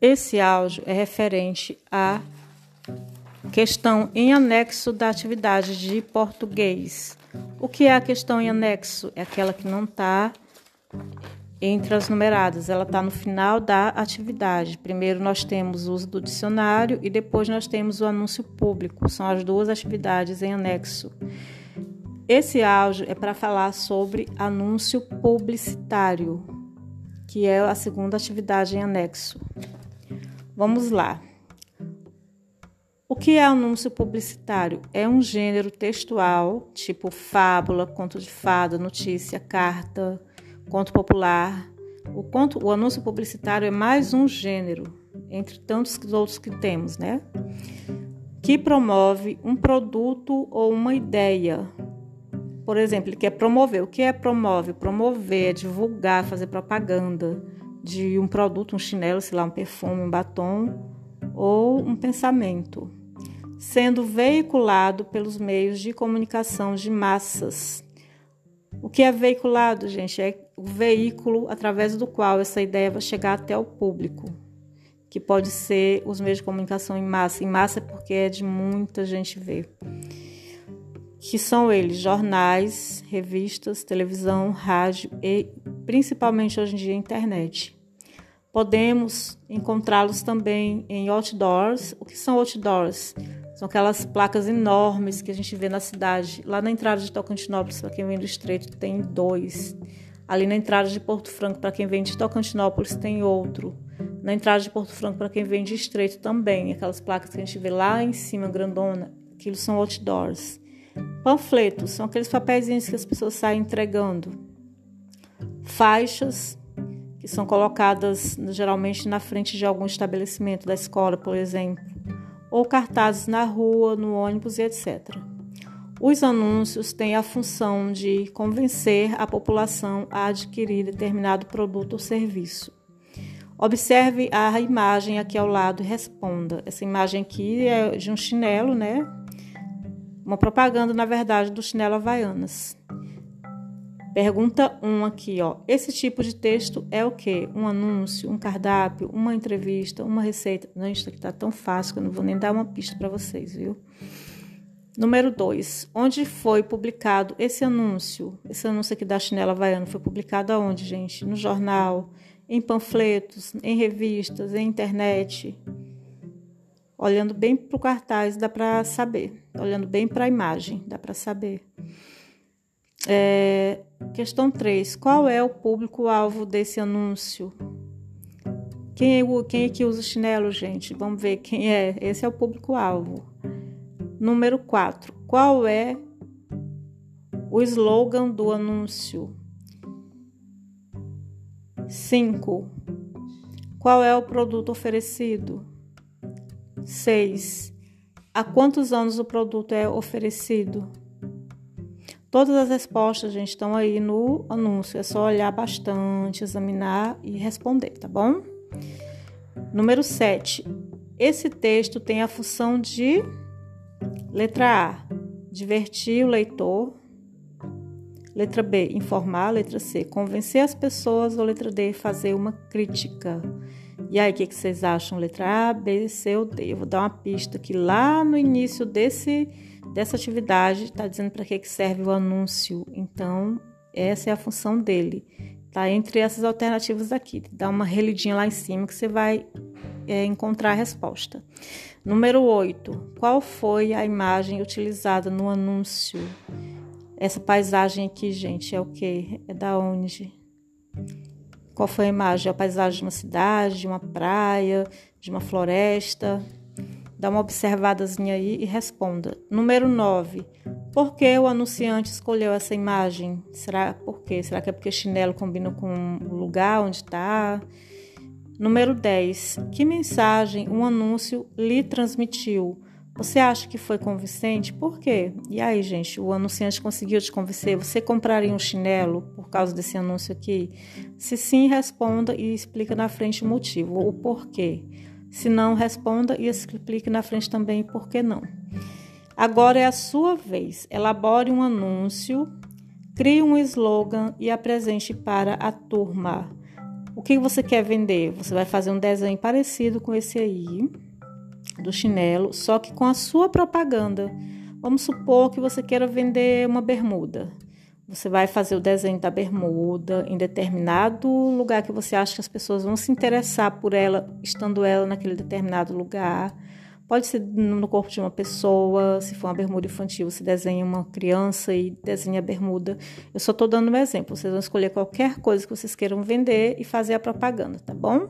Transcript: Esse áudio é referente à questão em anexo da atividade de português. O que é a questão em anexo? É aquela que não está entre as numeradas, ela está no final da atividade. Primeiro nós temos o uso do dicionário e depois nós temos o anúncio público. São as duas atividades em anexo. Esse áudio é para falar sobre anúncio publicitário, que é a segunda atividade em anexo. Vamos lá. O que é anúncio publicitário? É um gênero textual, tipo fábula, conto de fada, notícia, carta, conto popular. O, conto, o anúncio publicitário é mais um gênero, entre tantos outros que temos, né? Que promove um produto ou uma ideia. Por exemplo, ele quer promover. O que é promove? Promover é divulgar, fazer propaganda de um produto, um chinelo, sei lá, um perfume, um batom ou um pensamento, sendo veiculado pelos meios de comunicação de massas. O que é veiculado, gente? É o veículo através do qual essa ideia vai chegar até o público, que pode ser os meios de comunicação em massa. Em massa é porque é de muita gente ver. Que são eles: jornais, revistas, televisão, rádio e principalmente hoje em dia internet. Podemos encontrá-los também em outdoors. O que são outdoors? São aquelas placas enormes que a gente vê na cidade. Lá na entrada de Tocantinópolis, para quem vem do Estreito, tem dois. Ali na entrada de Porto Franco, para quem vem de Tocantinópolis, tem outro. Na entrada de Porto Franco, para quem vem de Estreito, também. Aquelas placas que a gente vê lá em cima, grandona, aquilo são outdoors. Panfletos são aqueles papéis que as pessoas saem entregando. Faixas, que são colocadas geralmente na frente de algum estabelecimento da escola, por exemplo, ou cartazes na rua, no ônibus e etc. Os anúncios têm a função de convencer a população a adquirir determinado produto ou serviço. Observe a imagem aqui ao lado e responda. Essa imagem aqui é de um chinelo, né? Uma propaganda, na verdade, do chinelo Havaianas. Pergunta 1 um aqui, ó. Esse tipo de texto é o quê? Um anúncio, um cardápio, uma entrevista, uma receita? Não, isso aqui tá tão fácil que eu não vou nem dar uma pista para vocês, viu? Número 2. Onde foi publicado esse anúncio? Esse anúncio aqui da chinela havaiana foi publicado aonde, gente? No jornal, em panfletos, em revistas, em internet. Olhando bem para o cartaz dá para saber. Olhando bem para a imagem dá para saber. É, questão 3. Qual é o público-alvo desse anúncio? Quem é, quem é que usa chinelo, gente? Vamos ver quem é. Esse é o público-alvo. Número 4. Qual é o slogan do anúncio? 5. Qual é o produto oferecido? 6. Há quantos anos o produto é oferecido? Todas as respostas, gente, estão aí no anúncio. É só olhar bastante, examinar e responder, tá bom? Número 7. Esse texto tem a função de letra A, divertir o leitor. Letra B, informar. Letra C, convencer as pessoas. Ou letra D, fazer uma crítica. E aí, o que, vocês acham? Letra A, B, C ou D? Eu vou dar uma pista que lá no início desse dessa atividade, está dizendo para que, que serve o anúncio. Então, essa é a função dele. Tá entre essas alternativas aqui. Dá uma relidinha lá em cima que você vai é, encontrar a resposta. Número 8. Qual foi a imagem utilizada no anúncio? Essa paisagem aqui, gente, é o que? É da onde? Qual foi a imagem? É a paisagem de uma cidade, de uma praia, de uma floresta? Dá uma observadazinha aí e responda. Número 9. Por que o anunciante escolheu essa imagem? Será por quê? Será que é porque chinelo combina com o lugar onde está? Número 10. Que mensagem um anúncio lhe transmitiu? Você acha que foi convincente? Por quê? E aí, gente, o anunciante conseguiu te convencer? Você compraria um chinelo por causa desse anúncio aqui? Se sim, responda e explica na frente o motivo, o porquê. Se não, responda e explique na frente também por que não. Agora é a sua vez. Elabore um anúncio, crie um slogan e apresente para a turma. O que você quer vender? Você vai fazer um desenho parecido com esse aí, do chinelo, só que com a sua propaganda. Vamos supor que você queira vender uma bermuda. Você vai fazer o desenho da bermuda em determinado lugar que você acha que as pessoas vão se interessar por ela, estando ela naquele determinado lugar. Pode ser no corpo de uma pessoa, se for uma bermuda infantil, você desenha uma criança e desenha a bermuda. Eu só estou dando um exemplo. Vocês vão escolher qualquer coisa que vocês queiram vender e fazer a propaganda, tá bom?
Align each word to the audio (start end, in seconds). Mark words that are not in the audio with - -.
Esse 0.00 0.40
áudio 0.40 0.84
é 0.86 0.92
referente 0.92 1.76
à 1.90 2.20
questão 3.52 4.10
em 4.14 4.32
anexo 4.32 4.92
da 4.92 5.08
atividade 5.08 5.76
de 5.76 6.00
português. 6.00 7.18
O 7.58 7.68
que 7.68 7.84
é 7.84 7.94
a 7.94 8.00
questão 8.00 8.40
em 8.40 8.48
anexo? 8.48 9.12
É 9.16 9.22
aquela 9.22 9.52
que 9.52 9.66
não 9.66 9.84
está 9.84 10.32
entre 11.60 11.92
as 11.92 12.08
numeradas, 12.08 12.68
ela 12.68 12.84
está 12.84 13.02
no 13.02 13.10
final 13.10 13.58
da 13.58 13.88
atividade. 13.88 14.78
Primeiro 14.78 15.18
nós 15.18 15.42
temos 15.42 15.88
o 15.88 15.92
uso 15.92 16.06
do 16.06 16.20
dicionário 16.20 17.00
e 17.02 17.10
depois 17.10 17.48
nós 17.48 17.66
temos 17.66 18.00
o 18.00 18.06
anúncio 18.06 18.44
público. 18.44 19.08
São 19.08 19.26
as 19.26 19.42
duas 19.42 19.68
atividades 19.68 20.42
em 20.42 20.52
anexo. 20.54 21.10
Esse 22.28 22.62
áudio 22.62 23.06
é 23.08 23.14
para 23.14 23.34
falar 23.34 23.72
sobre 23.72 24.28
anúncio 24.38 25.00
publicitário, 25.00 26.46
que 27.26 27.46
é 27.46 27.58
a 27.58 27.74
segunda 27.74 28.16
atividade 28.16 28.76
em 28.76 28.82
anexo. 28.82 29.40
Vamos 30.58 30.90
lá. 30.90 31.22
O 33.08 33.14
que 33.14 33.36
é 33.36 33.44
anúncio 33.44 33.88
publicitário? 33.92 34.82
É 34.92 35.08
um 35.08 35.22
gênero 35.22 35.70
textual, 35.70 36.68
tipo 36.74 37.12
fábula, 37.12 37.86
conto 37.86 38.18
de 38.18 38.28
fada, 38.28 38.76
notícia, 38.76 39.38
carta, 39.38 40.20
conto 40.68 40.92
popular. 40.92 41.70
O, 42.12 42.24
conto, 42.24 42.58
o 42.60 42.72
anúncio 42.72 43.00
publicitário 43.02 43.66
é 43.66 43.70
mais 43.70 44.12
um 44.12 44.26
gênero, 44.26 44.82
entre 45.30 45.60
tantos 45.60 45.96
outros 46.12 46.38
que 46.38 46.50
temos, 46.50 46.98
né? 46.98 47.22
Que 48.42 48.58
promove 48.58 49.38
um 49.44 49.54
produto 49.54 50.48
ou 50.50 50.72
uma 50.72 50.92
ideia. 50.92 51.70
Por 52.66 52.76
exemplo, 52.76 53.10
ele 53.10 53.16
quer 53.16 53.30
promover. 53.30 53.80
O 53.80 53.86
que 53.86 54.02
é 54.02 54.12
promove? 54.12 54.72
Promover 54.72 55.50
é 55.50 55.52
divulgar, 55.52 56.24
fazer 56.24 56.48
propaganda 56.48 57.40
de 57.82 58.18
um 58.18 58.26
produto, 58.26 58.76
um 58.76 58.78
chinelo, 58.78 59.20
sei 59.20 59.36
lá, 59.36 59.44
um 59.44 59.50
perfume, 59.50 60.02
um 60.02 60.10
batom 60.10 60.92
ou 61.34 61.78
um 61.80 61.94
pensamento, 61.94 62.90
sendo 63.58 64.04
veiculado 64.04 65.04
pelos 65.04 65.38
meios 65.38 65.80
de 65.80 65.92
comunicação 65.92 66.74
de 66.74 66.90
massas. 66.90 67.84
O 68.82 68.88
que 68.88 69.02
é 69.02 69.10
veiculado, 69.10 69.88
gente? 69.88 70.20
É 70.20 70.38
o 70.56 70.64
veículo 70.64 71.48
através 71.48 71.96
do 71.96 72.06
qual 72.06 72.40
essa 72.40 72.60
ideia 72.60 72.90
vai 72.90 73.00
chegar 73.00 73.34
até 73.34 73.56
o 73.56 73.64
público, 73.64 74.26
que 75.08 75.20
pode 75.20 75.48
ser 75.48 76.02
os 76.04 76.20
meios 76.20 76.38
de 76.38 76.44
comunicação 76.44 76.96
em 76.96 77.02
massa. 77.02 77.42
Em 77.42 77.46
massa 77.46 77.78
é 77.78 77.82
porque 77.82 78.14
é 78.14 78.28
de 78.28 78.44
muita 78.44 79.04
gente 79.04 79.38
ver. 79.38 79.68
Que 81.20 81.38
são 81.38 81.72
eles: 81.72 81.96
jornais, 81.96 83.02
revistas, 83.08 83.84
televisão, 83.84 84.50
rádio 84.50 85.10
e 85.22 85.48
principalmente 85.88 86.60
hoje 86.60 86.74
em 86.74 86.76
dia 86.76 86.92
internet. 86.92 87.74
Podemos 88.52 89.38
encontrá-los 89.48 90.22
também 90.22 90.84
em 90.86 91.08
outdoors. 91.08 91.96
O 91.98 92.04
que 92.04 92.14
são 92.14 92.38
outdoors? 92.38 93.14
São 93.56 93.64
aquelas 93.64 94.04
placas 94.04 94.46
enormes 94.46 95.22
que 95.22 95.30
a 95.30 95.34
gente 95.34 95.56
vê 95.56 95.66
na 95.66 95.80
cidade. 95.80 96.42
Lá 96.44 96.60
na 96.60 96.70
entrada 96.70 97.00
de 97.00 97.10
Tocantinópolis, 97.10 97.80
para 97.80 97.88
quem 97.88 98.06
vem 98.06 98.18
do 98.18 98.26
Estreito, 98.26 98.76
tem 98.76 99.00
dois. 99.00 99.74
Ali 100.28 100.46
na 100.46 100.56
entrada 100.56 100.90
de 100.90 101.00
Porto 101.00 101.30
Franco, 101.30 101.58
para 101.58 101.72
quem 101.72 101.86
vem 101.86 102.02
de 102.02 102.18
Tocantinópolis, 102.18 102.94
tem 102.94 103.22
outro. 103.22 103.74
Na 104.22 104.34
entrada 104.34 104.62
de 104.62 104.68
Porto 104.68 104.92
Franco, 104.92 105.16
para 105.16 105.30
quem 105.30 105.42
vem 105.42 105.64
de 105.64 105.74
Estreito, 105.74 106.18
também. 106.18 106.70
Aquelas 106.70 107.00
placas 107.00 107.30
que 107.30 107.40
a 107.40 107.46
gente 107.46 107.58
vê 107.58 107.70
lá 107.70 108.04
em 108.04 108.12
cima, 108.12 108.46
grandona, 108.46 109.10
aquilo 109.32 109.56
são 109.56 109.76
outdoors. 109.76 110.60
Panfletos 111.24 111.92
são 111.92 112.04
aqueles 112.04 112.28
papéis 112.28 112.66
que 112.90 112.94
as 112.94 113.06
pessoas 113.06 113.32
saem 113.32 113.62
entregando. 113.62 114.47
Faixas, 115.68 116.58
que 117.18 117.28
são 117.28 117.46
colocadas 117.46 118.36
geralmente 118.48 119.08
na 119.08 119.20
frente 119.20 119.56
de 119.56 119.64
algum 119.64 119.86
estabelecimento 119.86 120.66
da 120.66 120.74
escola, 120.74 121.16
por 121.16 121.36
exemplo, 121.36 121.84
ou 122.50 122.64
cartazes 122.64 123.26
na 123.26 123.44
rua, 123.44 123.94
no 123.94 124.14
ônibus 124.14 124.58
e 124.58 124.62
etc. 124.62 125.08
Os 126.00 126.22
anúncios 126.22 126.92
têm 126.92 127.16
a 127.16 127.22
função 127.22 127.92
de 127.92 128.28
convencer 128.28 129.14
a 129.20 129.26
população 129.26 130.06
a 130.10 130.26
adquirir 130.26 130.84
determinado 130.84 131.46
produto 131.46 131.94
ou 131.94 131.98
serviço. 131.98 132.72
Observe 133.58 134.30
a 134.32 134.60
imagem 134.60 135.18
aqui 135.18 135.36
ao 135.36 135.46
lado 135.46 135.82
e 135.82 135.86
responda. 135.86 136.62
Essa 136.64 136.84
imagem 136.84 137.22
aqui 137.22 137.66
é 137.66 137.96
de 137.96 138.10
um 138.10 138.16
chinelo, 138.16 138.74
né? 138.74 139.04
Uma 140.24 140.36
propaganda, 140.36 140.94
na 140.94 141.04
verdade, 141.04 141.50
do 141.50 141.60
chinelo 141.60 141.96
Havaianas. 141.96 142.78
Pergunta 144.14 144.78
1 144.82 144.88
um 144.88 145.04
aqui, 145.04 145.40
ó. 145.40 145.58
Esse 145.68 145.92
tipo 145.92 146.22
de 146.22 146.34
texto 146.34 146.86
é 146.90 147.04
o 147.04 147.10
quê? 147.10 147.48
Um 147.54 147.66
anúncio, 147.66 148.30
um 148.30 148.38
cardápio, 148.38 149.08
uma 149.12 149.34
entrevista, 149.34 150.04
uma 150.04 150.22
receita? 150.22 150.68
Não, 150.74 150.88
isso 150.88 151.08
aqui 151.08 151.20
tá 151.20 151.30
tão 151.30 151.52
fácil 151.52 151.94
que 151.94 152.00
eu 152.00 152.04
não 152.04 152.10
vou 152.10 152.24
nem 152.24 152.38
dar 152.38 152.52
uma 152.52 152.64
pista 152.64 152.96
para 152.96 153.08
vocês, 153.08 153.54
viu? 153.54 153.76
Número 154.96 155.30
2. 155.30 155.90
Onde 155.94 156.24
foi 156.24 156.62
publicado 156.62 157.36
esse 157.38 157.64
anúncio? 157.64 158.36
Esse 158.48 158.66
anúncio 158.66 158.94
aqui 158.94 159.04
da 159.04 159.18
chinela 159.18 159.52
havaiana 159.52 159.86
foi 159.86 160.00
publicado 160.00 160.52
aonde, 160.52 160.84
gente? 160.84 161.24
No 161.24 161.36
jornal, 161.36 162.10
em 162.48 162.60
panfletos, 162.60 163.54
em 163.62 163.76
revistas, 163.76 164.54
em 164.54 164.66
internet. 164.66 165.56
Olhando 166.96 167.32
bem 167.32 167.56
para 167.56 167.76
o 167.76 167.78
cartaz 167.78 168.36
dá 168.36 168.48
para 168.48 168.82
saber. 168.82 169.44
Olhando 169.56 169.86
bem 169.86 170.08
para 170.08 170.24
a 170.24 170.28
imagem 170.28 170.82
dá 170.84 170.98
para 170.98 171.14
saber. 171.14 171.62
É, 173.06 173.84
questão 174.12 174.50
3. 174.50 174.96
Qual 174.96 175.28
é 175.28 175.42
o 175.42 175.48
público-alvo 175.48 176.44
desse 176.44 176.80
anúncio? 176.80 177.52
Quem 178.94 179.20
é, 179.20 179.44
quem 179.44 179.64
é 179.64 179.68
que 179.68 179.84
usa 179.84 180.02
chinelo, 180.02 180.50
gente? 180.50 180.92
Vamos 180.92 181.22
ver 181.22 181.36
quem 181.36 181.72
é. 181.72 181.96
Esse 182.00 182.24
é 182.24 182.28
o 182.28 182.32
público-alvo. 182.32 183.24
Número 184.18 184.58
4. 184.58 185.12
Qual 185.26 185.66
é 185.66 185.96
o 187.50 187.62
slogan 187.62 188.28
do 188.28 188.50
anúncio? 188.50 189.36
5. 191.88 192.68
Qual 193.78 194.02
é 194.02 194.14
o 194.16 194.22
produto 194.22 194.70
oferecido? 194.70 195.64
6. 196.84 197.72
Há 198.34 198.44
quantos 198.44 198.92
anos 198.92 199.18
o 199.18 199.24
produto 199.24 199.72
é 199.72 199.88
oferecido? 199.88 200.90
Todas 202.30 202.54
as 202.54 202.68
respostas, 202.68 203.32
gente, 203.32 203.48
estão 203.48 203.74
aí 203.74 203.98
no 203.98 204.44
anúncio. 204.50 204.98
É 204.98 205.02
só 205.02 205.26
olhar 205.26 205.50
bastante, 205.50 206.44
examinar 206.44 207.18
e 207.22 207.38
responder, 207.38 207.90
tá 207.90 208.06
bom? 208.06 208.42
Número 209.72 210.02
7. 210.02 210.64
Esse 211.18 211.48
texto 211.48 211.98
tem 211.98 212.22
a 212.22 212.28
função 212.28 212.78
de 212.78 213.24
letra 214.30 214.90
A, 214.90 215.06
divertir 215.50 216.24
o 216.24 216.28
leitor. 216.28 216.97
Letra 218.38 218.62
B, 218.62 218.90
informar. 218.92 219.50
Letra 219.50 219.80
C, 219.80 220.04
convencer 220.04 220.62
as 220.62 220.72
pessoas. 220.72 221.36
Ou 221.36 221.44
letra 221.44 221.72
D, 221.72 221.92
fazer 221.92 222.34
uma 222.34 222.52
crítica. 222.52 223.42
E 224.08 224.20
aí, 224.20 224.30
o 224.30 224.34
que, 224.34 224.46
vocês 224.46 224.84
acham? 224.84 225.18
Letra 225.18 225.70
A, 225.70 225.72
B, 225.72 226.08
C 226.08 226.36
ou 226.36 226.44
D? 226.44 226.72
Eu 226.72 226.76
vou 226.76 226.86
dar 226.86 227.00
uma 227.00 227.10
pista 227.10 227.58
que 227.58 227.72
lá 227.72 228.24
no 228.24 228.36
início 228.36 228.86
desse 228.86 229.48
dessa 229.92 230.14
atividade, 230.14 230.84
está 230.84 231.08
dizendo 231.08 231.30
para 231.30 231.44
que, 231.44 231.58
que 231.58 231.68
serve 231.68 232.02
o 232.02 232.10
anúncio. 232.10 232.86
Então, 232.92 233.60
essa 233.92 234.30
é 234.30 234.32
a 234.32 234.36
função 234.36 234.78
dele. 234.78 235.26
Tá 235.72 235.90
entre 235.90 236.20
essas 236.20 236.44
alternativas 236.44 237.10
aqui. 237.10 237.42
Dá 237.50 237.68
uma 237.68 237.84
relidinha 237.84 238.36
lá 238.36 238.46
em 238.46 238.50
cima 238.50 238.86
que 238.86 238.94
você 238.94 239.08
vai 239.08 239.44
é, 240.06 240.24
encontrar 240.24 240.70
a 240.70 240.74
resposta. 240.74 241.42
Número 242.04 242.42
8. 242.42 243.14
Qual 243.18 243.40
foi 243.40 243.92
a 243.92 244.04
imagem 244.04 244.62
utilizada 244.62 245.30
no 245.30 245.48
anúncio? 245.48 246.20
Essa 247.20 247.40
paisagem 247.40 248.06
aqui, 248.06 248.30
gente, 248.30 248.76
é 248.76 248.80
o 248.80 248.86
que? 248.86 249.40
É 249.48 249.52
da 249.52 249.76
onde? 249.76 250.32
Qual 251.74 251.88
foi 251.88 252.06
a 252.06 252.08
imagem? 252.08 252.48
É 252.48 252.50
a 252.52 252.54
paisagem 252.54 252.98
de 252.98 253.04
uma 253.04 253.10
cidade, 253.10 253.80
de 253.80 253.88
uma 253.88 253.98
praia, 253.98 254.86
de 255.20 255.28
uma 255.28 255.40
floresta? 255.40 256.40
Dá 257.18 257.28
uma 257.28 257.40
observadazinha 257.40 258.34
aí 258.34 258.58
e 258.60 258.64
responda. 258.64 259.36
Número 259.50 259.88
9. 259.88 260.46
Por 260.92 261.16
que 261.16 261.36
o 261.36 261.48
anunciante 261.48 262.08
escolheu 262.08 262.52
essa 262.52 262.72
imagem? 262.72 263.42
Será 263.52 263.94
por 263.94 264.22
quê? 264.22 264.40
Será 264.40 264.60
que 264.60 264.70
é 264.70 264.72
porque 264.72 264.92
chinelo 264.92 265.34
combina 265.34 265.72
com 265.72 266.18
o 266.18 266.36
lugar 266.36 266.82
onde 266.82 266.98
está? 266.98 267.60
Número 268.60 268.94
10. 268.94 269.58
Que 269.72 269.84
mensagem 269.84 270.68
um 270.68 270.84
anúncio 270.84 271.48
lhe 271.58 271.82
transmitiu? 271.82 272.80
Você 273.18 273.40
acha 273.40 273.66
que 273.66 273.76
foi 273.76 273.98
convincente? 273.98 274.72
Por 274.72 275.00
quê? 275.00 275.32
E 275.50 275.60
aí, 275.60 275.82
gente, 275.82 276.20
o 276.20 276.32
anunciante 276.32 276.80
conseguiu 276.80 277.20
te 277.20 277.32
convencer? 277.32 277.76
Você 277.76 278.00
compraria 278.00 278.54
um 278.54 278.60
chinelo 278.60 279.22
por 279.34 279.50
causa 279.50 279.74
desse 279.74 279.98
anúncio 279.98 280.32
aqui? 280.32 280.70
Se 281.18 281.36
sim, 281.36 281.66
responda 281.66 282.32
e 282.32 282.54
explica 282.54 282.94
na 282.94 283.08
frente 283.08 283.42
o 283.42 283.48
motivo, 283.48 283.98
o 283.98 284.12
porquê. 284.12 284.84
Se 285.32 285.48
não, 285.48 285.74
responda 285.74 286.36
e 286.38 286.46
explique 286.46 287.10
na 287.10 287.20
frente 287.20 287.50
também 287.50 287.82
por 287.82 288.08
que 288.08 288.22
não. 288.22 288.40
Agora 289.36 289.80
é 289.80 289.86
a 289.86 289.92
sua 289.92 290.36
vez. 290.36 290.86
Elabore 290.88 291.50
um 291.50 291.60
anúncio, 291.60 292.48
crie 293.16 293.42
um 293.42 293.58
slogan 293.58 294.32
e 294.38 294.48
apresente 294.48 295.12
para 295.12 295.54
a 295.54 295.72
turma. 295.72 296.56
O 297.16 297.22
que 297.22 297.36
você 297.36 297.64
quer 297.64 297.82
vender? 297.82 298.30
Você 298.30 298.54
vai 298.54 298.64
fazer 298.64 298.92
um 298.92 298.98
desenho 299.00 299.36
parecido 299.36 300.00
com 300.00 300.14
esse 300.14 300.38
aí, 300.38 300.88
do 301.82 301.92
chinelo, 301.92 302.52
só 302.52 302.78
que 302.78 302.92
com 302.92 303.04
a 303.04 303.14
sua 303.14 303.48
propaganda. 303.48 304.30
Vamos 304.80 305.02
supor 305.02 305.50
que 305.50 305.60
você 305.60 305.82
queira 305.82 306.06
vender 306.06 306.66
uma 306.66 306.80
bermuda. 306.80 307.52
Você 308.08 308.28
vai 308.28 308.46
fazer 308.46 308.74
o 308.74 308.80
desenho 308.80 309.18
da 309.18 309.30
bermuda 309.30 310.24
em 310.28 310.38
determinado 310.38 311.28
lugar 311.28 311.82
que 311.82 311.92
você 311.92 312.16
acha 312.16 312.34
que 312.34 312.40
as 312.40 312.48
pessoas 312.48 312.82
vão 312.82 312.96
se 312.96 313.12
interessar 313.12 313.80
por 313.80 313.92
ela, 313.92 314.34
estando 314.42 314.82
ela 314.82 315.04
naquele 315.04 315.34
determinado 315.34 315.92
lugar. 315.92 316.56
Pode 317.06 317.26
ser 317.26 317.40
no 317.40 317.86
corpo 317.86 318.10
de 318.10 318.20
uma 318.20 318.30
pessoa, 318.30 319.20
se 319.20 319.34
for 319.34 319.48
uma 319.48 319.54
bermuda 319.54 319.86
infantil, 319.86 320.30
você 320.30 320.42
desenha 320.42 320.84
uma 320.84 321.04
criança 321.04 321.74
e 321.74 321.90
desenha 322.02 322.38
a 322.38 322.42
bermuda. 322.42 322.96
Eu 323.32 323.40
só 323.40 323.52
estou 323.52 323.68
dando 323.68 323.90
um 323.90 323.96
exemplo. 323.96 324.36
Vocês 324.36 324.50
vão 324.50 324.60
escolher 324.60 324.90
qualquer 324.90 325.38
coisa 325.40 325.66
que 325.66 325.74
vocês 325.74 325.94
queiram 325.94 326.22
vender 326.22 326.76
e 326.78 326.84
fazer 326.84 327.14
a 327.14 327.20
propaganda, 327.20 327.78
tá 327.78 327.92
bom? 327.92 328.28